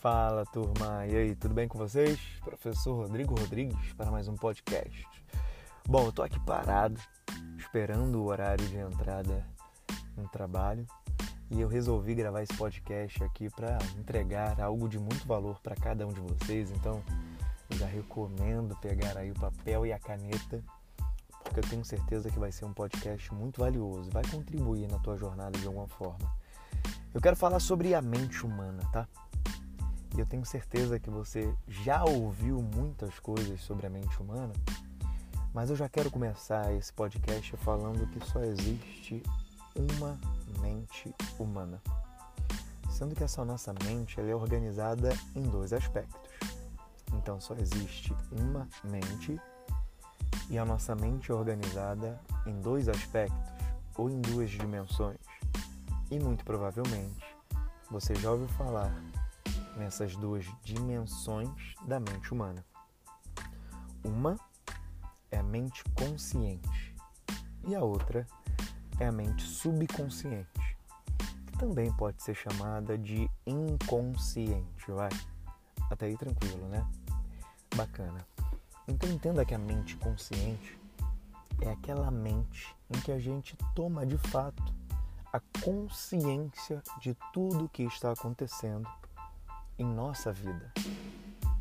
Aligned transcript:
Fala 0.00 0.46
turma, 0.46 1.04
e 1.08 1.16
aí, 1.16 1.34
tudo 1.34 1.52
bem 1.52 1.66
com 1.66 1.76
vocês? 1.76 2.20
Professor 2.44 2.94
Rodrigo 2.94 3.34
Rodrigues 3.34 3.92
para 3.94 4.12
mais 4.12 4.28
um 4.28 4.36
podcast. 4.36 5.04
Bom, 5.88 6.04
eu 6.04 6.12
tô 6.12 6.22
aqui 6.22 6.38
parado, 6.38 7.00
esperando 7.58 8.22
o 8.22 8.26
horário 8.26 8.64
de 8.68 8.76
entrada 8.76 9.44
no 10.16 10.28
trabalho 10.28 10.86
e 11.50 11.60
eu 11.60 11.66
resolvi 11.66 12.14
gravar 12.14 12.44
esse 12.44 12.54
podcast 12.54 13.24
aqui 13.24 13.50
para 13.50 13.76
entregar 13.98 14.60
algo 14.60 14.88
de 14.88 15.00
muito 15.00 15.26
valor 15.26 15.58
para 15.60 15.74
cada 15.74 16.06
um 16.06 16.12
de 16.12 16.20
vocês. 16.20 16.70
Então, 16.70 17.02
eu 17.68 17.76
já 17.76 17.86
recomendo 17.86 18.76
pegar 18.76 19.18
aí 19.18 19.32
o 19.32 19.34
papel 19.34 19.84
e 19.84 19.92
a 19.92 19.98
caneta, 19.98 20.62
porque 21.42 21.58
eu 21.58 21.68
tenho 21.68 21.84
certeza 21.84 22.30
que 22.30 22.38
vai 22.38 22.52
ser 22.52 22.66
um 22.66 22.72
podcast 22.72 23.34
muito 23.34 23.60
valioso, 23.60 24.12
vai 24.12 24.22
contribuir 24.30 24.86
na 24.86 25.00
tua 25.00 25.16
jornada 25.16 25.58
de 25.58 25.66
alguma 25.66 25.88
forma. 25.88 26.32
Eu 27.12 27.20
quero 27.20 27.34
falar 27.34 27.58
sobre 27.58 27.96
a 27.96 28.00
mente 28.00 28.46
humana, 28.46 28.88
tá? 28.92 29.08
E 30.18 30.20
eu 30.20 30.26
tenho 30.26 30.44
certeza 30.44 30.98
que 30.98 31.08
você 31.08 31.54
já 31.68 32.02
ouviu 32.02 32.60
muitas 32.60 33.20
coisas 33.20 33.60
sobre 33.60 33.86
a 33.86 33.90
mente 33.90 34.20
humana, 34.20 34.52
mas 35.54 35.70
eu 35.70 35.76
já 35.76 35.88
quero 35.88 36.10
começar 36.10 36.74
esse 36.74 36.92
podcast 36.92 37.56
falando 37.58 38.04
que 38.08 38.28
só 38.28 38.40
existe 38.40 39.22
uma 39.76 40.18
mente 40.60 41.14
humana. 41.38 41.80
Sendo 42.90 43.14
que 43.14 43.22
essa 43.22 43.44
nossa 43.44 43.72
mente 43.84 44.20
é 44.20 44.34
organizada 44.34 45.10
em 45.36 45.42
dois 45.42 45.72
aspectos. 45.72 46.20
Então 47.14 47.40
só 47.40 47.54
existe 47.54 48.12
uma 48.32 48.68
mente 48.82 49.40
e 50.50 50.58
a 50.58 50.64
nossa 50.64 50.96
mente 50.96 51.30
é 51.30 51.34
organizada 51.34 52.20
em 52.44 52.60
dois 52.60 52.88
aspectos 52.88 53.52
ou 53.96 54.10
em 54.10 54.20
duas 54.20 54.50
dimensões. 54.50 55.20
E 56.10 56.18
muito 56.18 56.44
provavelmente 56.44 57.24
você 57.88 58.16
já 58.16 58.32
ouviu 58.32 58.48
falar 58.48 58.92
nessas 59.78 60.16
duas 60.16 60.44
dimensões 60.62 61.74
da 61.86 61.98
mente 62.00 62.32
humana. 62.32 62.64
Uma 64.04 64.38
é 65.30 65.38
a 65.38 65.42
mente 65.42 65.82
consciente 65.94 66.94
e 67.66 67.74
a 67.74 67.82
outra 67.82 68.26
é 68.98 69.06
a 69.06 69.12
mente 69.12 69.42
subconsciente, 69.42 70.76
que 71.46 71.58
também 71.58 71.92
pode 71.92 72.22
ser 72.22 72.34
chamada 72.34 72.98
de 72.98 73.30
inconsciente, 73.46 74.90
vai? 74.90 75.10
Até 75.90 76.06
aí 76.06 76.16
tranquilo, 76.16 76.68
né? 76.68 76.86
Bacana. 77.76 78.26
Então 78.86 79.08
entenda 79.10 79.44
que 79.44 79.54
a 79.54 79.58
mente 79.58 79.96
consciente 79.96 80.78
é 81.60 81.70
aquela 81.70 82.10
mente 82.10 82.74
em 82.90 83.00
que 83.00 83.12
a 83.12 83.18
gente 83.18 83.56
toma 83.74 84.06
de 84.06 84.16
fato 84.16 84.74
a 85.32 85.40
consciência 85.62 86.82
de 87.00 87.14
tudo 87.32 87.68
que 87.68 87.82
está 87.82 88.12
acontecendo 88.12 88.88
em 89.78 89.84
nossa 89.84 90.32
vida. 90.32 90.72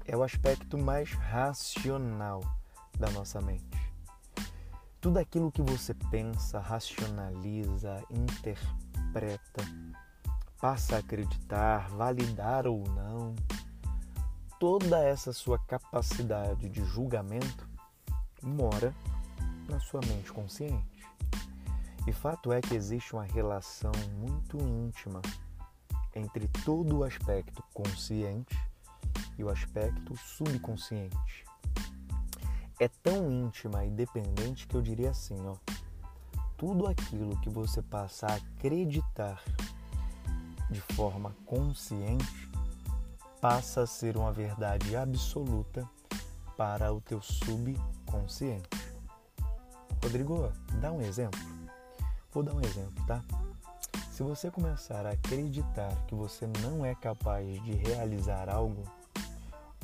É 0.06 0.16
o 0.18 0.24
aspecto 0.24 0.78
mais 0.78 1.12
racional 1.12 2.42
da 2.98 3.10
nossa 3.12 3.40
mente. 3.40 3.78
Tudo 5.00 5.20
aquilo 5.20 5.52
que 5.52 5.62
você 5.62 5.94
pensa, 5.94 6.60
racionaliza, 6.60 8.04
interpreta, 8.10 9.64
passa 10.60 10.96
a 10.96 11.00
acreditar, 11.00 11.88
validar 11.90 12.66
ou 12.66 12.84
não, 12.90 13.36
toda 14.60 15.04
essa 15.04 15.32
sua 15.32 15.60
capacidade 15.60 16.68
de 16.68 16.84
julgamento 16.84 17.70
mora 18.42 18.94
na 19.70 19.80
sua 19.80 20.02
mente 20.02 20.32
consciente. 20.32 21.06
E 22.08 22.14
fato 22.14 22.52
é 22.52 22.62
que 22.62 22.74
existe 22.74 23.14
uma 23.14 23.24
relação 23.24 23.92
muito 24.18 24.58
íntima 24.58 25.22
entre 26.18 26.48
todo 26.66 26.98
o 26.98 27.04
aspecto 27.04 27.64
consciente 27.74 28.58
e 29.38 29.44
o 29.44 29.50
aspecto 29.50 30.16
subconsciente. 30.18 31.46
É 32.80 32.88
tão 32.88 33.32
íntima 33.32 33.86
e 33.86 33.90
dependente 33.90 34.68
que 34.68 34.76
eu 34.76 34.82
diria 34.82 35.12
assim, 35.12 35.38
ó, 35.46 35.56
tudo 36.58 36.88
aquilo 36.88 37.40
que 37.42 37.50
você 37.50 37.82
passa 37.82 38.28
a 38.28 38.36
acreditar 38.36 39.44
de 40.70 40.82
forma 40.82 41.36
consciente 41.46 42.50
passa 43.40 43.84
a 43.84 43.88
ser 43.88 44.18
uma 44.18 44.32
verdade 44.32 44.96
absoluta 44.96 45.88
para 46.58 46.92
o 46.92 47.00
teu 47.00 47.22
subconsciente. 47.22 48.68
Rodrigo, 50.04 50.52
dá 50.82 50.92
um 50.92 51.02
exemplo. 51.02 51.40
Vou 52.32 52.44
dar 52.44 52.54
um 52.54 52.62
exemplo, 52.62 53.06
tá? 53.06 53.24
Se 54.18 54.24
você 54.24 54.50
começar 54.50 55.06
a 55.06 55.12
acreditar 55.12 55.96
que 56.08 56.16
você 56.16 56.48
não 56.64 56.84
é 56.84 56.96
capaz 56.96 57.62
de 57.62 57.74
realizar 57.74 58.50
algo, 58.50 58.82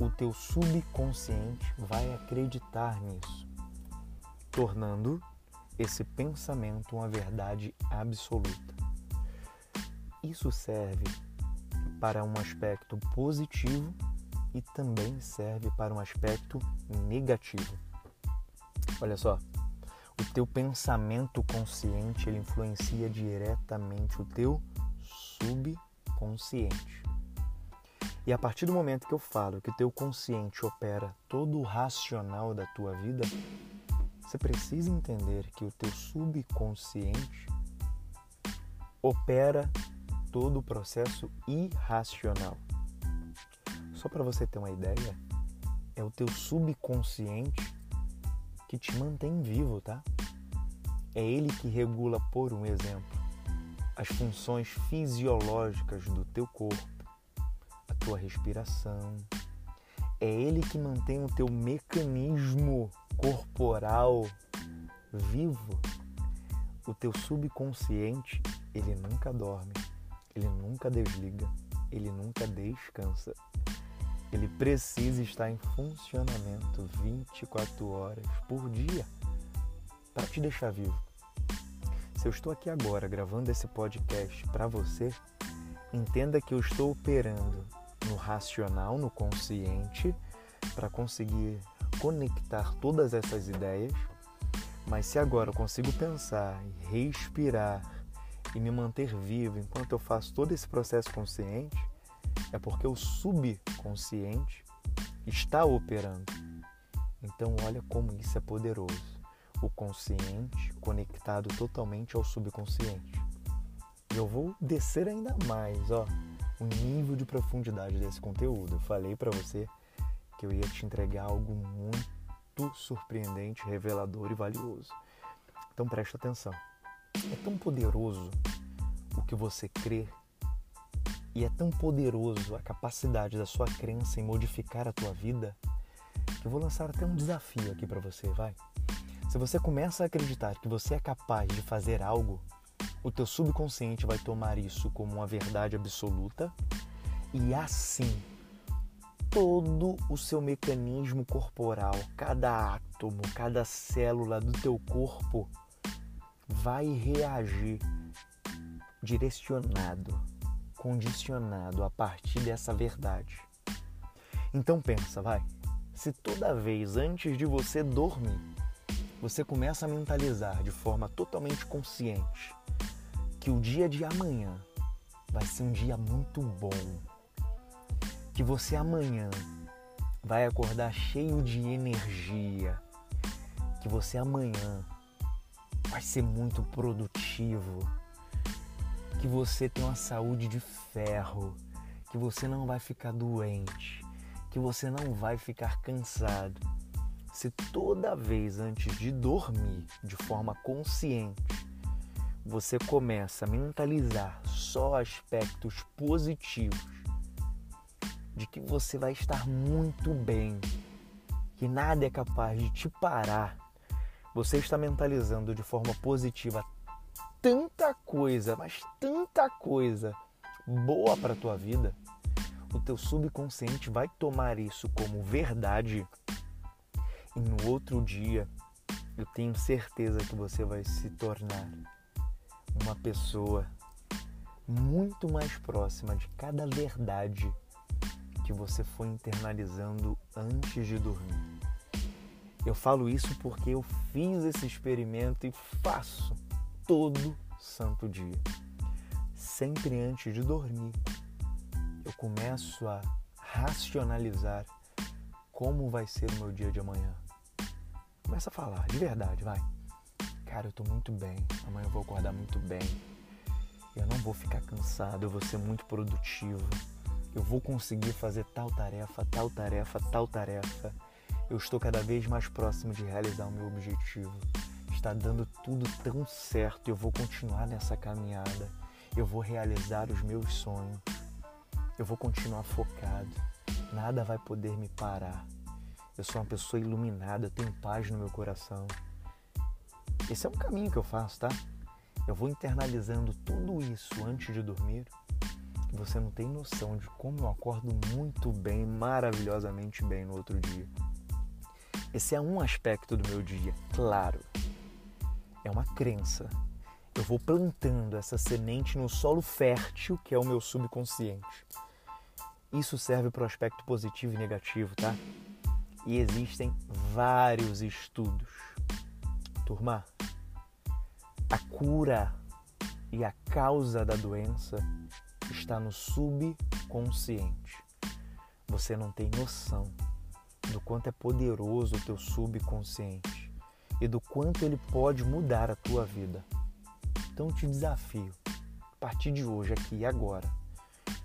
o 0.01 0.09
teu 0.09 0.33
subconsciente 0.33 1.71
vai 1.77 2.11
acreditar 2.15 2.99
nisso, 2.99 3.47
tornando 4.49 5.21
esse 5.77 6.03
pensamento 6.03 6.95
uma 6.95 7.07
verdade 7.07 7.75
absoluta. 7.91 8.73
Isso 10.23 10.51
serve 10.51 11.05
para 11.99 12.23
um 12.23 12.33
aspecto 12.39 12.97
positivo 13.13 13.93
e 14.51 14.63
também 14.73 15.21
serve 15.21 15.69
para 15.77 15.93
um 15.93 15.99
aspecto 15.99 16.57
negativo. 17.07 17.77
Olha 18.99 19.15
só, 19.15 19.37
o 20.19 20.33
teu 20.33 20.45
pensamento 20.45 21.43
consciente 21.43 22.29
ele 22.29 22.39
influencia 22.39 23.09
diretamente 23.09 24.21
o 24.21 24.25
teu 24.25 24.61
subconsciente. 25.39 27.03
E 28.25 28.31
a 28.31 28.37
partir 28.37 28.65
do 28.65 28.73
momento 28.73 29.07
que 29.07 29.13
eu 29.13 29.19
falo 29.19 29.61
que 29.61 29.69
o 29.69 29.75
teu 29.75 29.91
consciente 29.91 30.65
opera 30.65 31.13
todo 31.27 31.59
o 31.59 31.63
racional 31.63 32.53
da 32.53 32.65
tua 32.67 32.93
vida, 32.93 33.23
você 34.21 34.37
precisa 34.37 34.89
entender 34.89 35.51
que 35.51 35.65
o 35.65 35.71
teu 35.71 35.91
subconsciente 35.91 37.47
opera 39.01 39.69
todo 40.31 40.59
o 40.59 40.63
processo 40.63 41.29
irracional. 41.47 42.57
Só 43.93 44.07
para 44.07 44.23
você 44.23 44.47
ter 44.47 44.57
uma 44.57 44.71
ideia, 44.71 45.17
é 45.95 46.03
o 46.03 46.09
teu 46.09 46.27
subconsciente 46.27 47.72
que 48.73 48.79
te 48.79 48.97
mantém 48.97 49.39
vivo, 49.39 49.79
tá? 49.79 50.03
É 51.13 51.21
ele 51.23 51.53
que 51.57 51.67
regula, 51.67 52.19
por 52.31 52.51
um 52.51 52.65
exemplo, 52.65 53.05
as 53.95 54.07
funções 54.07 54.67
fisiológicas 54.89 56.03
do 56.05 56.25
teu 56.25 56.47
corpo, 56.47 57.05
a 57.87 57.93
tua 57.99 58.17
respiração. 58.17 59.15
É 60.19 60.25
ele 60.25 60.61
que 60.61 60.79
mantém 60.79 61.23
o 61.23 61.27
teu 61.27 61.47
mecanismo 61.51 62.89
corporal 63.15 64.25
vivo. 65.11 65.79
O 66.87 66.95
teu 66.95 67.15
subconsciente, 67.15 68.41
ele 68.73 68.95
nunca 68.95 69.31
dorme, 69.31 69.73
ele 70.35 70.49
nunca 70.49 70.89
desliga, 70.89 71.47
ele 71.91 72.09
nunca 72.09 72.47
descansa. 72.47 73.35
Ele 74.33 74.47
precisa 74.47 75.21
estar 75.21 75.51
em 75.51 75.57
funcionamento 75.75 76.89
24 77.03 77.87
horas 77.87 78.25
por 78.47 78.67
dia 78.67 79.05
para 80.11 80.25
te 80.25 80.41
deixar 80.41 80.71
vivo. 80.71 80.99
Se 82.15 82.27
eu 82.27 82.31
estou 82.31 82.51
aqui 82.51 82.67
agora 82.67 83.07
gravando 83.07 83.51
esse 83.51 83.67
podcast 83.67 84.43
para 84.47 84.65
você, 84.65 85.13
entenda 85.93 86.41
que 86.41 86.51
eu 86.51 86.59
estou 86.59 86.91
operando 86.91 87.63
no 88.07 88.15
racional, 88.15 88.97
no 88.97 89.07
consciente, 89.07 90.15
para 90.73 90.89
conseguir 90.89 91.59
conectar 91.99 92.73
todas 92.81 93.13
essas 93.13 93.47
ideias. 93.47 93.93
Mas 94.87 95.05
se 95.05 95.19
agora 95.19 95.51
eu 95.51 95.53
consigo 95.53 95.93
pensar 95.93 96.59
e 96.65 96.85
respirar 96.87 97.83
e 98.55 98.59
me 98.59 98.71
manter 98.71 99.15
vivo 99.15 99.59
enquanto 99.59 99.91
eu 99.91 99.99
faço 99.99 100.33
todo 100.33 100.53
esse 100.53 100.67
processo 100.67 101.13
consciente, 101.13 101.77
é 102.53 102.59
porque 102.59 102.85
o 102.87 102.95
subconsciente 102.95 104.63
está 105.25 105.65
operando. 105.65 106.31
Então, 107.21 107.55
olha 107.65 107.81
como 107.89 108.13
isso 108.13 108.37
é 108.37 108.41
poderoso. 108.41 109.19
O 109.61 109.69
consciente 109.71 110.71
conectado 110.79 111.47
totalmente 111.57 112.15
ao 112.15 112.23
subconsciente. 112.23 113.19
E 114.13 114.17
eu 114.17 114.27
vou 114.27 114.55
descer 114.61 115.07
ainda 115.07 115.35
mais, 115.47 115.89
ó, 115.89 116.05
o 116.59 116.65
nível 116.65 117.15
de 117.15 117.25
profundidade 117.25 117.97
desse 117.97 118.21
conteúdo. 118.21 118.75
Eu 118.75 118.79
falei 118.81 119.15
para 119.15 119.31
você 119.31 119.67
que 120.37 120.45
eu 120.45 120.53
ia 120.53 120.67
te 120.67 120.85
entregar 120.85 121.23
algo 121.23 121.55
muito 121.55 122.75
surpreendente, 122.75 123.65
revelador 123.65 124.31
e 124.31 124.35
valioso. 124.35 124.93
Então 125.73 125.87
preste 125.87 126.15
atenção. 126.15 126.53
É 127.31 127.35
tão 127.43 127.57
poderoso 127.57 128.29
o 129.17 129.23
que 129.23 129.33
você 129.33 129.67
crê 129.67 130.07
e 131.35 131.43
é 131.43 131.49
tão 131.49 131.69
poderoso 131.69 132.55
a 132.55 132.59
capacidade 132.59 133.37
da 133.37 133.45
sua 133.45 133.65
crença 133.65 134.19
em 134.19 134.23
modificar 134.23 134.87
a 134.87 134.93
tua 134.93 135.13
vida 135.13 135.55
que 136.41 136.47
eu 136.47 136.51
vou 136.51 136.61
lançar 136.61 136.89
até 136.89 137.05
um 137.05 137.15
desafio 137.15 137.71
aqui 137.71 137.85
para 137.85 137.99
você, 137.99 138.27
vai. 138.29 138.55
Se 139.29 139.37
você 139.37 139.59
começa 139.59 140.03
a 140.03 140.05
acreditar 140.05 140.55
que 140.59 140.67
você 140.67 140.95
é 140.95 140.99
capaz 140.99 141.47
de 141.47 141.61
fazer 141.61 142.03
algo, 142.03 142.39
o 143.01 143.11
teu 143.11 143.25
subconsciente 143.25 144.05
vai 144.05 144.17
tomar 144.17 144.57
isso 144.57 144.91
como 144.91 145.13
uma 145.15 145.27
verdade 145.27 145.75
absoluta 145.75 146.53
e 147.33 147.53
assim 147.53 148.21
todo 149.29 149.97
o 150.09 150.17
seu 150.17 150.39
mecanismo 150.39 151.25
corporal, 151.25 151.95
cada 152.15 152.75
átomo, 152.75 153.21
cada 153.33 153.65
célula 153.65 154.39
do 154.39 154.51
teu 154.51 154.79
corpo 154.87 155.49
vai 156.47 156.85
reagir 156.85 157.79
direcionado, 159.01 160.21
condicionado 160.83 161.81
a 161.81 161.89
partir 161.89 162.41
dessa 162.41 162.73
verdade. 162.73 163.39
Então 164.53 164.81
pensa, 164.81 165.21
vai. 165.21 165.41
Se 165.93 166.11
toda 166.11 166.53
vez 166.53 166.97
antes 166.97 167.37
de 167.37 167.45
você 167.45 167.81
dormir, 167.81 168.37
você 169.21 169.45
começa 169.45 169.85
a 169.85 169.87
mentalizar 169.87 170.61
de 170.61 170.71
forma 170.71 171.07
totalmente 171.07 171.65
consciente 171.65 172.53
que 173.39 173.49
o 173.49 173.61
dia 173.61 173.87
de 173.87 174.03
amanhã 174.03 174.53
vai 175.31 175.45
ser 175.45 175.63
um 175.63 175.71
dia 175.71 175.95
muito 175.95 176.41
bom, 176.41 176.69
que 178.33 178.43
você 178.43 178.75
amanhã 178.75 179.29
vai 180.21 180.45
acordar 180.45 180.91
cheio 180.91 181.41
de 181.41 181.61
energia, 181.61 182.77
que 183.81 183.87
você 183.87 184.17
amanhã 184.17 184.83
vai 185.87 186.01
ser 186.01 186.23
muito 186.23 186.61
produtivo, 186.61 187.79
que 189.19 189.27
você 189.27 189.69
tem 189.69 189.83
uma 189.83 189.95
saúde 189.95 190.47
de 190.47 190.59
ferro, 190.59 191.55
que 192.11 192.17
você 192.17 192.47
não 192.47 192.65
vai 192.65 192.79
ficar 192.79 193.11
doente, 193.11 194.03
que 194.49 194.59
você 194.59 194.89
não 194.89 195.13
vai 195.13 195.37
ficar 195.37 195.81
cansado. 195.81 196.59
Se 197.33 197.49
toda 197.71 198.15
vez 198.15 198.59
antes 198.59 198.97
de 198.97 199.11
dormir, 199.11 199.85
de 200.03 200.15
forma 200.15 200.53
consciente, 200.55 201.41
você 202.45 202.77
começa 202.77 203.45
a 203.45 203.47
mentalizar 203.47 204.41
só 204.45 204.99
aspectos 204.99 205.83
positivos 205.95 206.79
de 208.35 208.45
que 208.47 208.59
você 208.59 208.97
vai 208.97 209.13
estar 209.13 209.47
muito 209.47 210.13
bem, 210.13 210.59
que 211.55 211.67
nada 211.67 212.05
é 212.05 212.09
capaz 212.09 212.59
de 212.59 212.69
te 212.71 212.89
parar, 212.89 213.57
você 214.33 214.57
está 214.57 214.77
mentalizando 214.77 215.53
de 215.53 215.61
forma 215.61 215.93
positiva 215.95 216.65
tanta 217.43 217.93
coisa, 217.93 218.55
mas 218.55 218.81
tanta 219.01 219.49
coisa 219.49 220.15
boa 220.65 221.17
para 221.17 221.35
tua 221.35 221.57
vida, 221.57 221.93
o 222.73 222.79
teu 222.79 222.97
subconsciente 222.97 223.89
vai 223.89 224.09
tomar 224.17 224.57
isso 224.57 224.89
como 224.95 225.21
verdade 225.21 226.07
e 227.35 227.39
no 227.41 227.69
outro 227.69 228.01
dia 228.01 228.47
eu 229.17 229.25
tenho 229.25 229.53
certeza 229.57 230.19
que 230.19 230.33
você 230.33 230.63
vai 230.63 230.85
se 230.85 231.09
tornar 231.09 231.69
uma 232.81 232.95
pessoa 232.95 233.67
muito 234.65 235.29
mais 235.29 235.57
próxima 235.57 236.15
de 236.15 236.29
cada 236.37 236.65
verdade 236.65 237.53
que 238.45 238.53
você 238.53 238.85
foi 238.85 239.07
internalizando 239.07 240.17
antes 240.33 240.87
de 240.87 240.97
dormir. 240.97 241.59
Eu 242.65 242.73
falo 242.73 243.09
isso 243.09 243.37
porque 243.39 243.71
eu 243.71 243.83
fiz 244.13 244.45
esse 244.45 244.65
experimento 244.65 245.45
e 245.45 245.51
faço 245.83 246.33
todo 246.85 247.35
santo 247.59 248.09
dia. 248.09 248.39
Sempre 249.35 250.01
antes 250.01 250.33
de 250.33 250.41
dormir, 250.41 250.91
eu 252.03 252.11
começo 252.13 252.87
a 252.87 253.01
racionalizar 253.37 254.65
como 255.51 255.89
vai 255.89 256.05
ser 256.07 256.29
o 256.31 256.35
meu 256.35 256.51
dia 256.51 256.71
de 256.71 256.79
amanhã. 256.79 257.13
Começa 258.23 258.49
a 258.49 258.53
falar, 258.53 258.85
de 258.87 258.97
verdade, 258.97 259.43
vai. 259.43 259.61
Cara, 260.45 260.67
eu 260.67 260.71
tô 260.71 260.83
muito 260.83 261.11
bem. 261.13 261.37
Amanhã 261.67 261.85
eu 261.85 261.91
vou 261.91 262.01
acordar 262.01 262.33
muito 262.33 262.59
bem. 262.59 262.81
Eu 263.95 264.05
não 264.07 264.17
vou 264.17 264.33
ficar 264.33 264.61
cansado, 264.61 265.23
eu 265.23 265.29
vou 265.29 265.41
ser 265.41 265.57
muito 265.57 265.85
produtivo. 265.85 266.67
Eu 267.33 267.43
vou 267.43 267.61
conseguir 267.61 268.11
fazer 268.11 268.43
tal 268.45 268.69
tarefa, 268.71 269.25
tal 269.25 269.49
tarefa, 269.49 269.99
tal 270.11 270.27
tarefa. 270.27 270.93
Eu 271.49 271.57
estou 271.57 271.79
cada 271.79 272.01
vez 272.01 272.27
mais 272.27 272.47
próximo 272.47 272.93
de 272.93 273.03
realizar 273.03 273.45
o 273.45 273.51
meu 273.51 273.67
objetivo 273.67 274.33
está 275.03 275.13
dando 275.13 275.45
tudo 275.61 275.85
tão 276.01 276.25
certo, 276.25 276.87
eu 276.87 276.95
vou 276.95 277.11
continuar 277.11 277.67
nessa 277.67 277.97
caminhada, 277.97 278.71
eu 279.17 279.25
vou 279.25 279.41
realizar 279.41 280.09
os 280.09 280.21
meus 280.21 280.53
sonhos, 280.53 280.97
eu 281.99 282.05
vou 282.05 282.15
continuar 282.15 282.63
focado, 282.63 283.29
nada 283.91 284.23
vai 284.23 284.39
poder 284.39 284.77
me 284.77 284.87
parar. 284.87 285.45
Eu 286.17 286.23
sou 286.23 286.41
uma 286.41 286.47
pessoa 286.47 286.79
iluminada, 286.79 287.47
eu 287.47 287.49
tenho 287.49 287.73
paz 287.81 288.09
no 288.09 288.17
meu 288.17 288.29
coração. 288.29 288.87
Esse 290.31 290.47
é 290.47 290.49
um 290.49 290.53
caminho 290.53 290.89
que 290.89 290.97
eu 290.97 291.03
faço, 291.03 291.41
tá? 291.41 291.49
Eu 292.25 292.33
vou 292.33 292.47
internalizando 292.47 293.33
tudo 293.43 293.81
isso 293.81 294.23
antes 294.23 294.53
de 294.53 294.61
dormir. 294.61 295.05
Você 295.91 296.17
não 296.17 296.31
tem 296.31 296.47
noção 296.47 296.95
de 296.95 297.07
como 297.17 297.39
eu 297.39 297.49
acordo 297.49 297.93
muito 298.15 298.53
bem, 298.53 298.85
maravilhosamente 298.85 300.01
bem 300.05 300.23
no 300.23 300.37
outro 300.37 300.57
dia. 300.61 300.87
Esse 302.13 302.35
é 302.35 302.39
um 302.39 302.61
aspecto 302.61 303.17
do 303.17 303.27
meu 303.27 303.41
dia, 303.41 303.75
claro 303.93 304.39
é 305.63 305.71
uma 305.71 305.85
crença. 305.95 306.49
Eu 307.15 307.23
vou 307.23 307.39
plantando 307.39 308.17
essa 308.17 308.37
semente 308.37 308.97
no 308.97 309.07
solo 309.07 309.41
fértil 309.41 310.17
que 310.23 310.33
é 310.33 310.39
o 310.39 310.43
meu 310.43 310.59
subconsciente. 310.59 311.65
Isso 312.71 312.97
serve 312.97 313.29
para 313.29 313.43
o 313.43 313.45
aspecto 313.45 313.83
positivo 313.83 314.33
e 314.33 314.37
negativo, 314.37 314.95
tá? 314.95 315.15
E 316.05 316.17
existem 316.17 316.73
vários 317.13 317.81
estudos. 317.81 318.49
Turma, 319.65 320.03
a 321.49 321.59
cura 321.69 322.33
e 323.11 323.23
a 323.23 323.31
causa 323.51 324.03
da 324.03 324.15
doença 324.15 324.77
está 325.51 325.79
no 325.79 325.91
subconsciente. 325.91 327.77
Você 328.67 328.97
não 328.97 329.11
tem 329.11 329.29
noção 329.37 329.93
do 330.71 330.81
quanto 330.81 331.07
é 331.07 331.11
poderoso 331.11 331.95
o 331.95 332.01
teu 332.01 332.17
subconsciente 332.17 333.32
e 334.03 334.07
do 334.07 334.19
quanto 334.19 334.65
ele 334.65 334.77
pode 334.91 335.23
mudar 335.23 335.71
a 335.71 335.77
tua 335.77 336.03
vida. 336.03 336.43
Então 337.31 337.49
te 337.53 337.65
desafio, 337.65 338.29
a 338.45 338.95
partir 338.99 339.31
de 339.31 339.45
hoje, 339.45 339.71
aqui 339.71 339.95
e 339.95 340.05
agora, 340.05 340.51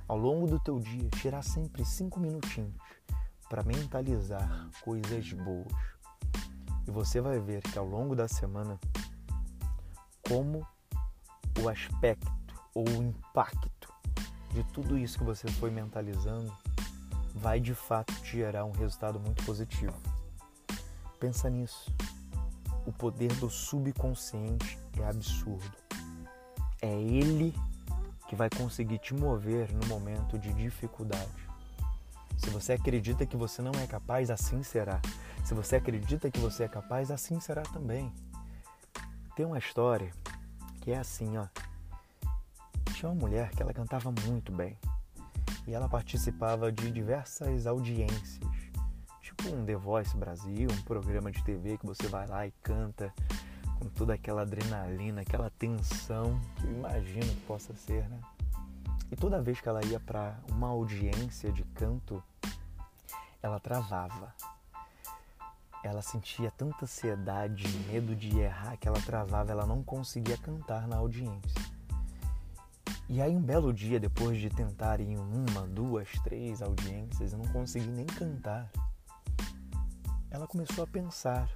ao 0.07 0.17
longo 0.17 0.47
do 0.47 0.61
teu 0.61 0.79
dia, 0.79 1.11
tirar 1.17 1.43
sempre 1.43 1.85
cinco 1.85 2.21
minutinhos 2.21 2.73
para 3.49 3.65
mentalizar 3.65 4.69
coisas 4.81 5.33
boas. 5.33 5.67
E 6.87 6.91
você 6.93 7.21
vai 7.21 7.41
ver 7.41 7.63
que 7.63 7.77
ao 7.77 7.85
longo 7.85 8.15
da 8.15 8.29
semana, 8.29 8.79
como 10.29 10.65
o 11.61 11.69
aspecto 11.69 12.55
ou 12.77 12.89
o 12.89 13.03
impacto 13.03 13.93
de 14.53 14.63
tudo 14.73 14.97
isso 14.97 15.19
que 15.19 15.25
você 15.25 15.49
foi 15.49 15.73
mentalizando 15.73 16.57
vai 17.35 17.59
de 17.59 17.75
fato 17.75 18.15
te 18.23 18.37
gerar 18.37 18.65
um 18.65 18.71
resultado 18.71 19.19
muito 19.19 19.45
positivo. 19.45 20.01
Pensa 21.19 21.51
nisso. 21.51 21.93
O 22.89 22.93
poder 22.93 23.31
do 23.35 23.51
subconsciente 23.51 24.79
é 24.99 25.05
absurdo. 25.07 25.77
É 26.81 26.91
ele 26.91 27.55
que 28.27 28.35
vai 28.35 28.49
conseguir 28.49 28.99
te 28.99 29.13
mover 29.13 29.71
no 29.75 29.87
momento 29.89 30.39
de 30.39 30.51
dificuldade. 30.55 31.47
Se 32.39 32.49
você 32.49 32.73
acredita 32.73 33.27
que 33.27 33.37
você 33.37 33.61
não 33.61 33.73
é 33.73 33.87
capaz, 33.87 34.31
assim 34.31 34.63
será. 34.63 35.03
Se 35.45 35.53
você 35.53 35.77
acredita 35.77 36.31
que 36.31 36.41
você 36.41 36.65
é 36.65 36.69
capaz, 36.69 37.11
assim 37.11 37.39
será 37.41 37.61
também. 37.61 38.11
Tem 39.37 39.45
uma 39.45 39.59
história 39.59 40.11
que 40.81 40.91
é 40.91 40.97
assim, 40.97 41.37
ó. 41.37 41.47
Tinha 42.95 43.13
uma 43.13 43.21
mulher 43.21 43.51
que 43.51 43.63
ela 43.63 43.75
cantava 43.75 44.11
muito 44.25 44.51
bem. 44.51 44.79
E 45.67 45.75
ela 45.75 45.91
participava 45.91 46.73
de 46.73 46.91
diversas 46.91 47.67
audiências 47.67 48.41
tipo 49.29 49.55
um 49.55 49.63
The 49.63 49.77
Voice 49.77 50.17
Brasil, 50.17 50.71
um 50.73 50.83
programa 50.83 51.31
de 51.31 51.43
TV 51.45 51.77
que 51.77 51.85
você 51.85 52.07
vai 52.09 52.27
lá 52.27 52.47
e 52.47 52.51
canta 52.63 53.13
com 53.79 53.87
toda 53.91 54.15
aquela 54.15 54.41
adrenalina, 54.41 55.21
aquela 55.21 55.51
tensão 55.51 56.41
que 56.57 56.65
eu 56.65 56.73
imagino 56.73 57.27
que 57.27 57.41
possa 57.43 57.75
ser, 57.75 58.09
né? 58.09 58.19
E 59.11 59.17
toda 59.17 59.43
vez 59.43 59.61
que 59.61 59.69
ela 59.69 59.85
ia 59.85 60.01
para 60.01 60.39
uma 60.51 60.69
audiência 60.69 61.53
de 61.53 61.63
canto, 61.75 62.23
ela 63.43 63.61
travava. 63.61 64.35
Ela 65.85 66.01
sentia 66.01 66.51
tanta 66.51 66.85
ansiedade, 66.85 67.69
medo 67.87 68.17
de 68.17 68.39
errar 68.39 68.79
que 68.79 68.89
ela 68.89 69.01
travava, 69.01 69.53
ela 69.53 69.67
não 69.67 69.83
conseguia 69.83 70.39
cantar 70.39 70.89
na 70.89 70.97
audiência. 70.97 71.61
E 73.11 73.21
aí 73.21 73.37
um 73.37 73.43
belo 73.43 73.73
dia, 73.75 74.01
depois 74.01 74.39
de 74.39 74.49
tentar 74.49 75.01
em 75.01 75.17
uma, 75.19 75.67
duas, 75.67 76.09
três 76.25 76.63
audiências, 76.63 77.33
eu 77.33 77.39
não 77.39 77.53
consegui 77.53 77.89
nem 77.89 78.07
cantar 78.07 78.71
ela 80.31 80.47
começou 80.47 80.85
a 80.85 80.87
pensar 80.87 81.49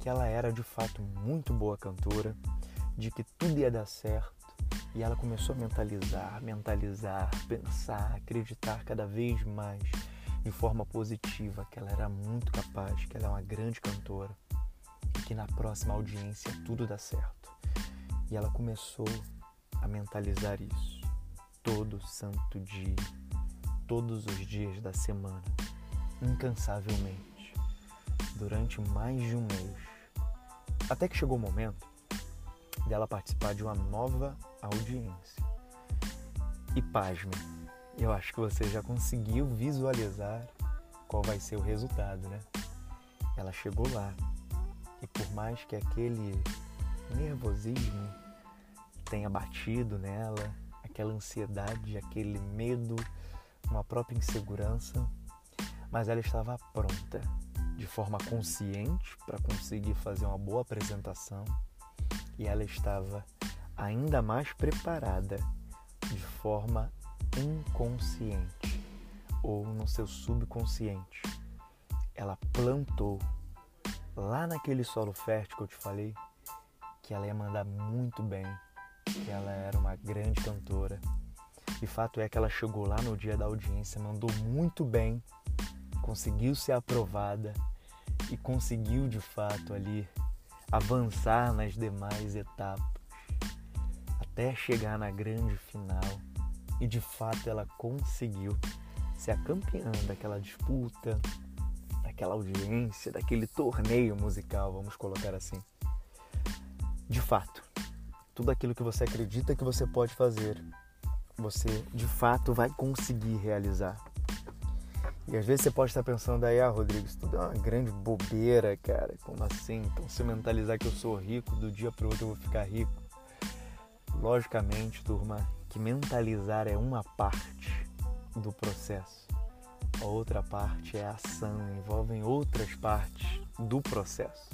que 0.00 0.08
ela 0.08 0.26
era 0.26 0.52
de 0.52 0.62
fato 0.62 1.02
muito 1.02 1.52
boa 1.52 1.76
cantora, 1.76 2.36
de 2.96 3.10
que 3.10 3.22
tudo 3.38 3.58
ia 3.58 3.70
dar 3.70 3.86
certo, 3.86 4.34
e 4.94 5.02
ela 5.02 5.14
começou 5.14 5.54
a 5.54 5.58
mentalizar, 5.58 6.42
mentalizar, 6.42 7.30
pensar, 7.46 8.14
acreditar 8.16 8.84
cada 8.84 9.06
vez 9.06 9.42
mais 9.44 9.82
de 10.42 10.50
forma 10.50 10.84
positiva 10.86 11.66
que 11.70 11.78
ela 11.78 11.90
era 11.90 12.08
muito 12.08 12.50
capaz, 12.50 13.04
que 13.04 13.16
ela 13.16 13.26
é 13.26 13.30
uma 13.30 13.42
grande 13.42 13.80
cantora 13.80 14.36
e 15.18 15.22
que 15.22 15.34
na 15.34 15.46
próxima 15.46 15.94
audiência 15.94 16.50
tudo 16.64 16.86
dá 16.86 16.98
certo. 16.98 17.50
E 18.30 18.36
ela 18.36 18.50
começou 18.50 19.06
a 19.80 19.86
mentalizar 19.86 20.60
isso 20.60 21.00
todo 21.62 22.00
santo 22.06 22.58
dia, 22.60 22.96
todos 23.86 24.26
os 24.26 24.46
dias 24.46 24.80
da 24.80 24.92
semana, 24.92 25.42
incansavelmente, 26.22 27.27
durante 28.38 28.80
mais 28.80 29.20
de 29.20 29.36
um 29.36 29.40
mês. 29.40 29.76
Até 30.88 31.08
que 31.08 31.16
chegou 31.16 31.36
o 31.36 31.40
momento 31.40 31.86
dela 32.86 33.06
participar 33.06 33.54
de 33.54 33.62
uma 33.62 33.74
nova 33.74 34.36
audiência. 34.62 35.42
E 36.74 36.80
pasme, 36.80 37.32
eu 37.98 38.12
acho 38.12 38.32
que 38.32 38.40
você 38.40 38.64
já 38.64 38.82
conseguiu 38.82 39.46
visualizar 39.46 40.46
qual 41.06 41.22
vai 41.22 41.40
ser 41.40 41.56
o 41.56 41.60
resultado, 41.60 42.28
né? 42.28 42.40
Ela 43.36 43.52
chegou 43.52 43.86
lá 43.92 44.14
e 45.02 45.06
por 45.06 45.30
mais 45.32 45.64
que 45.64 45.76
aquele 45.76 46.40
nervosismo 47.14 48.08
tenha 49.04 49.28
batido 49.28 49.98
nela, 49.98 50.54
aquela 50.84 51.12
ansiedade, 51.12 51.96
aquele 51.96 52.38
medo, 52.38 52.96
uma 53.70 53.84
própria 53.84 54.16
insegurança, 54.16 55.06
mas 55.90 56.08
ela 56.08 56.20
estava 56.20 56.58
pronta, 56.72 57.20
de 57.78 57.86
forma 57.86 58.18
consciente, 58.28 59.16
para 59.24 59.38
conseguir 59.38 59.94
fazer 59.94 60.26
uma 60.26 60.36
boa 60.36 60.62
apresentação 60.62 61.44
e 62.36 62.44
ela 62.44 62.64
estava 62.64 63.24
ainda 63.76 64.20
mais 64.20 64.52
preparada, 64.52 65.38
de 66.08 66.18
forma 66.18 66.92
inconsciente 67.36 68.84
ou 69.44 69.64
no 69.64 69.86
seu 69.86 70.08
subconsciente. 70.08 71.22
Ela 72.16 72.36
plantou 72.52 73.20
lá 74.16 74.44
naquele 74.44 74.82
solo 74.82 75.12
fértil 75.12 75.56
que 75.56 75.62
eu 75.62 75.68
te 75.68 75.76
falei 75.76 76.12
que 77.02 77.14
ela 77.14 77.26
ia 77.26 77.34
mandar 77.34 77.64
muito 77.64 78.24
bem, 78.24 78.44
que 79.04 79.30
ela 79.30 79.52
era 79.52 79.78
uma 79.78 79.94
grande 79.94 80.40
cantora. 80.42 81.00
E 81.80 81.86
fato 81.86 82.20
é 82.20 82.28
que 82.28 82.36
ela 82.36 82.48
chegou 82.48 82.86
lá 82.86 82.96
no 83.02 83.16
dia 83.16 83.36
da 83.36 83.44
audiência, 83.44 84.00
mandou 84.00 84.30
muito 84.44 84.84
bem, 84.84 85.22
conseguiu 86.08 86.54
ser 86.54 86.72
aprovada 86.72 87.52
e 88.30 88.36
conseguiu 88.38 89.06
de 89.08 89.20
fato 89.20 89.74
ali 89.74 90.08
avançar 90.72 91.52
nas 91.52 91.74
demais 91.74 92.34
etapas 92.34 92.82
até 94.18 94.56
chegar 94.56 94.98
na 94.98 95.10
grande 95.10 95.54
final. 95.58 96.00
E 96.80 96.86
de 96.86 96.98
fato 96.98 97.50
ela 97.50 97.66
conseguiu 97.76 98.56
ser 99.18 99.32
a 99.32 99.36
campeã 99.36 99.92
daquela 100.06 100.40
disputa, 100.40 101.20
daquela 102.02 102.32
audiência, 102.32 103.12
daquele 103.12 103.46
torneio 103.46 104.16
musical, 104.16 104.72
vamos 104.72 104.96
colocar 104.96 105.34
assim. 105.34 105.62
De 107.06 107.20
fato, 107.20 107.62
tudo 108.34 108.50
aquilo 108.50 108.74
que 108.74 108.82
você 108.82 109.04
acredita 109.04 109.54
que 109.54 109.62
você 109.62 109.86
pode 109.86 110.14
fazer, 110.14 110.58
você 111.36 111.68
de 111.92 112.06
fato 112.06 112.54
vai 112.54 112.70
conseguir 112.70 113.36
realizar. 113.36 114.07
E 115.30 115.36
às 115.36 115.44
vezes 115.44 115.62
você 115.62 115.70
pode 115.70 115.90
estar 115.90 116.02
pensando 116.02 116.44
aí, 116.44 116.58
ah, 116.58 116.70
Rodrigo, 116.70 117.06
isso 117.06 117.18
tudo 117.18 117.36
é 117.36 117.40
uma 117.40 117.54
grande 117.54 117.90
bobeira, 117.90 118.78
cara. 118.78 119.14
Como 119.22 119.44
assim? 119.44 119.82
Então, 119.82 120.08
se 120.08 120.24
mentalizar 120.24 120.78
que 120.78 120.86
eu 120.86 120.92
sou 120.92 121.16
rico, 121.16 121.54
do 121.56 121.70
dia 121.70 121.92
para 121.92 122.06
outro 122.06 122.24
eu 122.24 122.28
vou 122.28 122.36
ficar 122.36 122.64
rico. 122.64 122.90
Logicamente, 124.14 125.04
turma, 125.04 125.46
que 125.68 125.78
mentalizar 125.78 126.66
é 126.66 126.78
uma 126.78 127.04
parte 127.04 127.86
do 128.34 128.50
processo. 128.50 129.28
A 130.00 130.06
outra 130.06 130.42
parte 130.42 130.96
é 130.96 131.04
a 131.04 131.10
ação, 131.10 131.76
envolvem 131.76 132.22
outras 132.22 132.74
partes 132.76 133.40
do 133.58 133.82
processo. 133.82 134.48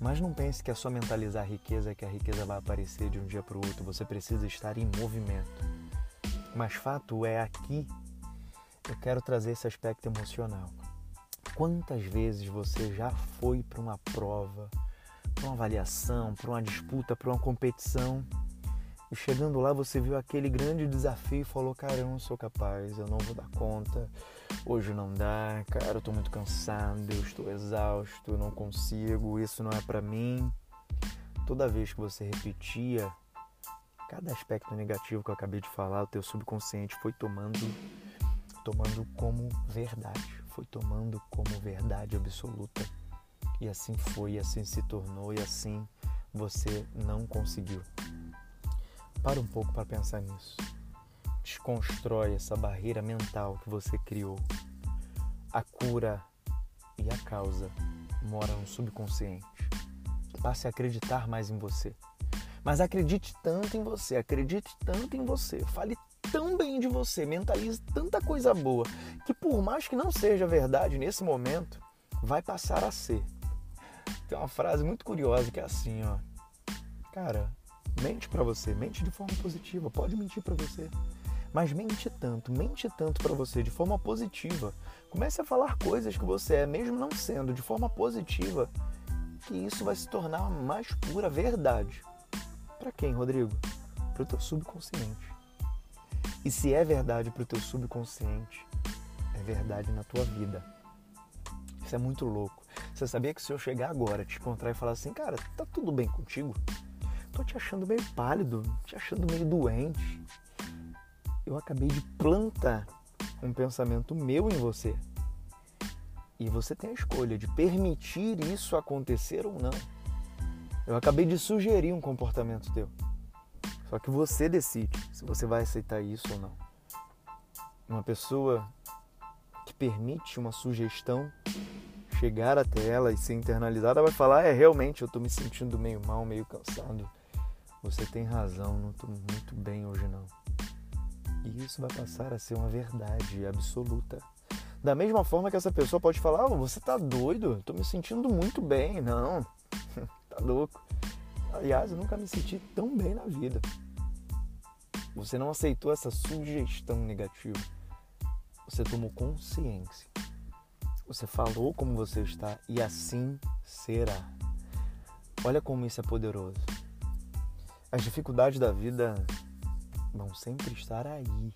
Mas 0.00 0.18
não 0.18 0.32
pense 0.32 0.62
que 0.62 0.70
é 0.70 0.74
só 0.74 0.88
mentalizar 0.88 1.46
riqueza 1.46 1.94
que 1.94 2.06
a 2.06 2.08
riqueza 2.08 2.46
vai 2.46 2.56
aparecer 2.56 3.10
de 3.10 3.18
um 3.18 3.26
dia 3.26 3.42
para 3.42 3.58
o 3.58 3.66
outro. 3.66 3.84
Você 3.84 4.04
precisa 4.04 4.46
estar 4.46 4.78
em 4.78 4.88
movimento. 4.98 5.62
Mas 6.54 6.72
fato 6.72 7.26
é 7.26 7.40
aqui 7.40 7.86
eu 8.88 8.96
quero 8.96 9.20
trazer 9.22 9.52
esse 9.52 9.66
aspecto 9.66 10.06
emocional. 10.06 10.68
Quantas 11.54 12.02
vezes 12.04 12.46
você 12.46 12.92
já 12.94 13.10
foi 13.10 13.62
para 13.62 13.80
uma 13.80 13.98
prova, 14.12 14.68
para 15.34 15.44
uma 15.44 15.54
avaliação, 15.54 16.34
para 16.34 16.50
uma 16.50 16.62
disputa, 16.62 17.14
para 17.14 17.30
uma 17.30 17.38
competição 17.38 18.24
e 19.14 19.16
chegando 19.16 19.60
lá 19.60 19.72
você 19.72 20.00
viu 20.00 20.16
aquele 20.16 20.48
grande 20.48 20.88
desafio 20.88 21.42
e 21.42 21.44
falou: 21.44 21.72
Cara, 21.72 21.94
eu 21.94 22.06
não 22.06 22.18
sou 22.18 22.36
capaz, 22.36 22.98
eu 22.98 23.06
não 23.06 23.18
vou 23.18 23.32
dar 23.32 23.48
conta, 23.56 24.10
hoje 24.66 24.92
não 24.92 25.12
dá, 25.12 25.64
cara, 25.70 25.98
eu 25.98 26.00
tô 26.00 26.10
muito 26.10 26.32
cansado, 26.32 27.00
eu 27.08 27.20
estou 27.20 27.48
exausto, 27.48 28.32
eu 28.32 28.36
não 28.36 28.50
consigo, 28.50 29.38
isso 29.38 29.62
não 29.62 29.70
é 29.70 29.80
para 29.82 30.02
mim. 30.02 30.50
Toda 31.46 31.68
vez 31.68 31.92
que 31.92 32.00
você 32.00 32.24
repetia 32.24 33.08
cada 34.08 34.32
aspecto 34.32 34.74
negativo 34.74 35.22
que 35.22 35.30
eu 35.30 35.34
acabei 35.34 35.60
de 35.60 35.68
falar, 35.68 36.02
o 36.02 36.06
teu 36.08 36.22
subconsciente 36.22 36.96
foi 36.96 37.12
tomando 37.12 37.60
tomando 38.64 39.06
como 39.16 39.48
verdade, 39.68 40.42
foi 40.48 40.64
tomando 40.64 41.20
como 41.30 41.60
verdade 41.60 42.16
absoluta. 42.16 42.82
E 43.60 43.68
assim 43.68 43.94
foi, 43.94 44.32
e 44.32 44.38
assim 44.38 44.64
se 44.64 44.82
tornou, 44.82 45.32
e 45.32 45.38
assim 45.38 45.86
você 46.32 46.86
não 46.94 47.26
conseguiu. 47.26 47.82
Para 49.22 49.38
um 49.38 49.46
pouco 49.46 49.72
para 49.72 49.84
pensar 49.84 50.20
nisso. 50.20 50.56
Desconstrói 51.42 52.34
essa 52.34 52.56
barreira 52.56 53.02
mental 53.02 53.58
que 53.62 53.68
você 53.68 53.98
criou. 53.98 54.38
A 55.52 55.62
cura 55.62 56.22
e 56.98 57.08
a 57.08 57.18
causa 57.18 57.70
moram 58.22 58.58
no 58.60 58.66
subconsciente. 58.66 59.46
Passe 60.42 60.66
a 60.66 60.70
acreditar 60.70 61.28
mais 61.28 61.50
em 61.50 61.58
você. 61.58 61.94
Mas 62.64 62.80
acredite 62.80 63.34
tanto 63.42 63.76
em 63.76 63.84
você, 63.84 64.16
acredite 64.16 64.74
tanto 64.84 65.16
em 65.16 65.24
você, 65.24 65.60
fale 65.66 65.96
tão 66.34 66.56
bem 66.56 66.80
de 66.80 66.88
você, 66.88 67.24
mentalize 67.24 67.80
tanta 67.94 68.20
coisa 68.20 68.52
boa, 68.52 68.84
que 69.24 69.32
por 69.32 69.62
mais 69.62 69.86
que 69.86 69.94
não 69.94 70.10
seja 70.10 70.48
verdade 70.48 70.98
nesse 70.98 71.22
momento, 71.22 71.80
vai 72.20 72.42
passar 72.42 72.82
a 72.82 72.90
ser. 72.90 73.22
Tem 74.28 74.36
uma 74.36 74.48
frase 74.48 74.82
muito 74.82 75.04
curiosa 75.04 75.52
que 75.52 75.60
é 75.60 75.62
assim, 75.62 76.02
ó. 76.02 76.18
Cara, 77.12 77.52
mente 78.02 78.28
para 78.28 78.42
você, 78.42 78.74
mente 78.74 79.04
de 79.04 79.12
forma 79.12 79.32
positiva, 79.40 79.88
pode 79.88 80.16
mentir 80.16 80.42
para 80.42 80.56
você. 80.56 80.90
Mas 81.52 81.72
mente 81.72 82.10
tanto, 82.10 82.50
mente 82.50 82.88
tanto 82.98 83.22
para 83.22 83.32
você 83.32 83.62
de 83.62 83.70
forma 83.70 83.96
positiva. 83.96 84.74
Comece 85.10 85.40
a 85.40 85.44
falar 85.44 85.78
coisas 85.78 86.16
que 86.16 86.24
você 86.24 86.56
é, 86.56 86.66
mesmo 86.66 86.98
não 86.98 87.12
sendo, 87.12 87.54
de 87.54 87.62
forma 87.62 87.88
positiva, 87.88 88.68
que 89.46 89.54
isso 89.54 89.84
vai 89.84 89.94
se 89.94 90.08
tornar 90.08 90.50
mais 90.50 90.88
pura 90.94 91.30
verdade. 91.30 92.02
Para 92.76 92.90
quem, 92.90 93.12
Rodrigo? 93.12 93.52
Para 94.14 94.24
o 94.24 94.26
teu 94.26 94.40
subconsciente. 94.40 95.33
E 96.44 96.50
se 96.50 96.74
é 96.74 96.84
verdade 96.84 97.30
para 97.30 97.42
o 97.42 97.46
teu 97.46 97.58
subconsciente, 97.58 98.66
é 99.34 99.42
verdade 99.42 99.90
na 99.92 100.04
tua 100.04 100.24
vida. 100.24 100.62
Isso 101.84 101.94
é 101.94 101.98
muito 101.98 102.26
louco. 102.26 102.62
Você 102.94 103.06
sabia 103.06 103.32
que 103.32 103.40
se 103.40 103.52
eu 103.52 103.58
chegar 103.58 103.90
agora, 103.90 104.24
te 104.24 104.36
encontrar 104.38 104.70
e 104.70 104.74
falar 104.74 104.92
assim, 104.92 105.12
cara, 105.12 105.36
tá 105.56 105.64
tudo 105.66 105.90
bem 105.90 106.06
contigo? 106.06 106.54
Tô 107.32 107.42
te 107.42 107.56
achando 107.56 107.86
meio 107.86 108.02
pálido, 108.12 108.62
te 108.84 108.94
achando 108.94 109.26
meio 109.30 109.44
doente. 109.44 110.22
Eu 111.46 111.56
acabei 111.56 111.88
de 111.88 112.00
plantar 112.18 112.86
um 113.42 113.52
pensamento 113.52 114.14
meu 114.14 114.48
em 114.48 114.56
você. 114.56 114.94
E 116.38 116.48
você 116.48 116.74
tem 116.74 116.90
a 116.90 116.94
escolha 116.94 117.38
de 117.38 117.46
permitir 117.48 118.38
isso 118.52 118.76
acontecer 118.76 119.46
ou 119.46 119.54
não. 119.54 119.70
Eu 120.86 120.96
acabei 120.96 121.24
de 121.24 121.38
sugerir 121.38 121.92
um 121.92 122.00
comportamento 122.00 122.72
teu. 122.72 122.88
Só 123.88 123.98
que 123.98 124.10
você 124.10 124.48
decide 124.48 124.98
se 125.12 125.24
você 125.24 125.46
vai 125.46 125.62
aceitar 125.62 126.00
isso 126.00 126.32
ou 126.32 126.38
não. 126.38 126.52
Uma 127.88 128.02
pessoa 128.02 128.66
que 129.66 129.74
permite 129.74 130.38
uma 130.38 130.52
sugestão 130.52 131.30
chegar 132.18 132.56
até 132.56 132.86
ela 132.86 133.12
e 133.12 133.16
ser 133.16 133.34
internalizada 133.34 134.02
vai 134.02 134.12
falar: 134.12 134.44
é, 134.44 134.52
realmente 134.52 135.02
eu 135.02 135.06
estou 135.06 135.20
me 135.20 135.28
sentindo 135.28 135.78
meio 135.78 136.00
mal, 136.06 136.24
meio 136.24 136.46
cansado. 136.46 137.08
Você 137.82 138.06
tem 138.06 138.24
razão, 138.24 138.78
não 138.78 138.90
estou 138.90 139.10
muito 139.10 139.54
bem 139.54 139.86
hoje 139.86 140.08
não. 140.08 140.24
E 141.44 141.64
isso 141.64 141.80
vai 141.80 141.90
passar 141.94 142.32
a 142.32 142.38
ser 142.38 142.54
uma 142.54 142.68
verdade 142.68 143.44
absoluta. 143.46 144.18
Da 144.82 144.94
mesma 144.94 145.24
forma 145.24 145.50
que 145.50 145.56
essa 145.56 145.72
pessoa 145.72 146.00
pode 146.00 146.20
falar: 146.20 146.46
oh, 146.46 146.56
você 146.56 146.78
está 146.78 146.96
doido, 146.96 147.58
estou 147.58 147.76
me 147.76 147.84
sentindo 147.84 148.28
muito 148.28 148.62
bem. 148.62 149.00
Não, 149.00 149.42
tá 150.28 150.36
louco. 150.40 150.83
Aliás, 151.64 151.90
eu 151.90 151.96
nunca 151.96 152.14
me 152.14 152.28
senti 152.28 152.58
tão 152.74 152.94
bem 152.94 153.14
na 153.14 153.24
vida. 153.24 153.58
Você 155.16 155.38
não 155.38 155.48
aceitou 155.48 155.90
essa 155.90 156.10
sugestão 156.10 156.98
negativa. 157.06 157.58
Você 158.68 158.84
tomou 158.84 159.08
consciência. 159.08 160.06
Você 161.06 161.26
falou 161.26 161.72
como 161.72 161.94
você 161.94 162.20
está 162.20 162.58
e 162.68 162.82
assim 162.82 163.40
será. 163.64 164.30
Olha 165.42 165.62
como 165.62 165.86
isso 165.86 166.02
é 166.02 166.04
poderoso. 166.04 166.60
As 167.90 168.02
dificuldades 168.02 168.60
da 168.60 168.70
vida 168.70 169.14
vão 170.12 170.34
sempre 170.34 170.70
estar 170.74 171.06
aí. 171.06 171.54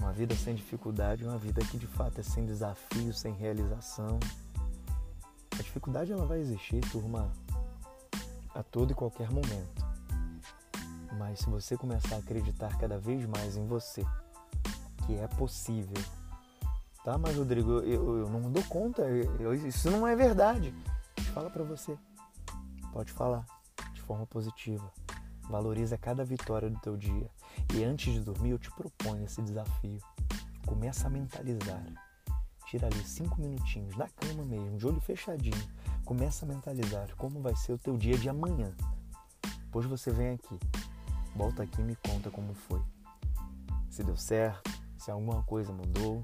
Uma 0.00 0.12
vida 0.12 0.34
sem 0.34 0.52
dificuldade 0.52 1.22
é 1.22 1.28
uma 1.28 1.38
vida 1.38 1.64
que 1.64 1.78
de 1.78 1.86
fato 1.86 2.18
é 2.18 2.24
sem 2.24 2.44
desafio, 2.44 3.14
sem 3.14 3.32
realização. 3.34 4.18
A 5.56 5.62
dificuldade 5.62 6.10
ela 6.10 6.26
vai 6.26 6.40
existir, 6.40 6.80
turma, 6.90 7.32
a 8.54 8.62
todo 8.62 8.92
e 8.92 8.94
qualquer 8.94 9.30
momento. 9.30 9.84
Mas 11.18 11.40
se 11.40 11.50
você 11.50 11.76
começar 11.76 12.16
a 12.16 12.18
acreditar 12.18 12.76
cada 12.78 12.98
vez 12.98 13.24
mais 13.26 13.56
em 13.56 13.66
você, 13.66 14.04
que 15.06 15.14
é 15.16 15.26
possível. 15.28 16.02
Tá, 17.04 17.18
mas 17.18 17.36
Rodrigo, 17.36 17.80
eu, 17.80 18.18
eu 18.20 18.30
não 18.30 18.50
dou 18.50 18.62
conta, 18.64 19.02
eu, 19.02 19.54
isso 19.54 19.90
não 19.90 20.06
é 20.06 20.16
verdade. 20.16 20.74
Fala 21.34 21.50
para 21.50 21.62
você. 21.62 21.98
Pode 22.92 23.12
falar 23.12 23.44
de 23.92 24.00
forma 24.00 24.26
positiva. 24.26 24.90
Valoriza 25.50 25.98
cada 25.98 26.24
vitória 26.24 26.70
do 26.70 26.78
teu 26.80 26.96
dia. 26.96 27.30
E 27.74 27.84
antes 27.84 28.12
de 28.12 28.20
dormir, 28.20 28.50
eu 28.50 28.58
te 28.58 28.70
proponho 28.70 29.24
esse 29.24 29.42
desafio. 29.42 29.98
Começa 30.66 31.06
a 31.06 31.10
mentalizar. 31.10 31.84
Tira 32.66 32.86
ali 32.86 33.04
cinco 33.04 33.40
minutinhos, 33.40 33.94
na 33.96 34.08
cama 34.08 34.44
mesmo, 34.44 34.78
de 34.78 34.86
olho 34.86 35.00
fechadinho. 35.00 35.68
Começa 36.04 36.44
a 36.44 36.48
mentalizar 36.48 37.08
como 37.16 37.40
vai 37.40 37.56
ser 37.56 37.72
o 37.72 37.78
teu 37.78 37.96
dia 37.96 38.18
de 38.18 38.28
amanhã. 38.28 38.74
Depois 39.64 39.86
você 39.86 40.10
vem 40.10 40.34
aqui, 40.34 40.60
volta 41.34 41.62
aqui 41.62 41.80
e 41.80 41.84
me 41.84 41.96
conta 41.96 42.30
como 42.30 42.52
foi. 42.52 42.82
Se 43.88 44.04
deu 44.04 44.14
certo, 44.14 44.70
se 44.98 45.10
alguma 45.10 45.42
coisa 45.44 45.72
mudou. 45.72 46.22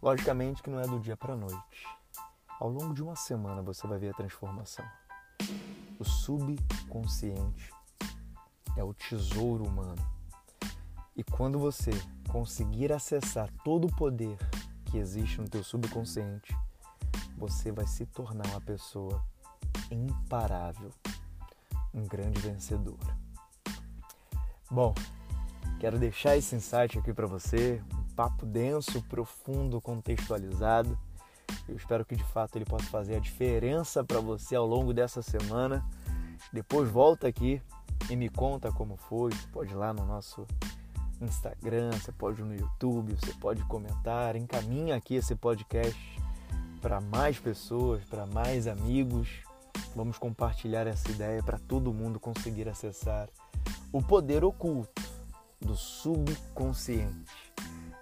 Logicamente 0.00 0.62
que 0.62 0.70
não 0.70 0.80
é 0.80 0.86
do 0.86 0.98
dia 0.98 1.14
para 1.14 1.36
noite. 1.36 1.86
Ao 2.58 2.70
longo 2.70 2.94
de 2.94 3.02
uma 3.02 3.14
semana 3.16 3.60
você 3.60 3.86
vai 3.86 3.98
ver 3.98 4.10
a 4.10 4.14
transformação. 4.14 4.84
O 5.98 6.04
subconsciente 6.04 7.70
é 8.78 8.82
o 8.82 8.94
tesouro 8.94 9.64
humano. 9.64 10.02
E 11.14 11.22
quando 11.22 11.58
você 11.58 11.90
conseguir 12.30 12.94
acessar 12.94 13.50
todo 13.62 13.88
o 13.88 13.94
poder 13.94 14.38
que 14.86 14.96
existe 14.96 15.38
no 15.38 15.48
teu 15.48 15.62
subconsciente, 15.62 16.56
você 17.36 17.70
vai 17.70 17.86
se 17.86 18.06
tornar 18.06 18.46
uma 18.48 18.60
pessoa 18.60 19.22
imparável, 19.90 20.90
um 21.92 22.06
grande 22.06 22.40
vencedor. 22.40 22.98
Bom, 24.70 24.94
quero 25.78 25.98
deixar 25.98 26.36
esse 26.36 26.56
insight 26.56 26.98
aqui 26.98 27.12
para 27.12 27.26
você, 27.26 27.82
um 27.94 28.14
papo 28.14 28.46
denso, 28.46 29.02
profundo, 29.02 29.80
contextualizado. 29.80 30.98
Eu 31.68 31.76
espero 31.76 32.04
que 32.04 32.16
de 32.16 32.24
fato 32.24 32.56
ele 32.56 32.64
possa 32.64 32.86
fazer 32.86 33.16
a 33.16 33.20
diferença 33.20 34.02
para 34.02 34.20
você 34.20 34.56
ao 34.56 34.66
longo 34.66 34.92
dessa 34.92 35.22
semana. 35.22 35.84
Depois 36.52 36.90
volta 36.90 37.28
aqui 37.28 37.60
e 38.08 38.16
me 38.16 38.28
conta 38.28 38.72
como 38.72 38.96
foi. 38.96 39.32
Você 39.32 39.46
pode 39.48 39.72
ir 39.72 39.76
lá 39.76 39.92
no 39.92 40.04
nosso 40.04 40.46
Instagram, 41.20 41.92
você 41.92 42.12
pode 42.12 42.40
ir 42.40 42.44
no 42.44 42.54
YouTube, 42.54 43.14
você 43.14 43.32
pode 43.34 43.62
comentar, 43.64 44.36
encaminha 44.36 44.96
aqui 44.96 45.14
esse 45.14 45.34
podcast 45.34 46.25
para 46.86 47.00
mais 47.00 47.36
pessoas, 47.36 48.04
para 48.04 48.24
mais 48.26 48.68
amigos. 48.68 49.28
Vamos 49.96 50.18
compartilhar 50.18 50.86
essa 50.86 51.10
ideia 51.10 51.42
para 51.42 51.58
todo 51.58 51.92
mundo 51.92 52.20
conseguir 52.20 52.68
acessar 52.68 53.28
o 53.92 54.00
poder 54.00 54.44
oculto 54.44 55.02
do 55.60 55.74
subconsciente. 55.74 57.52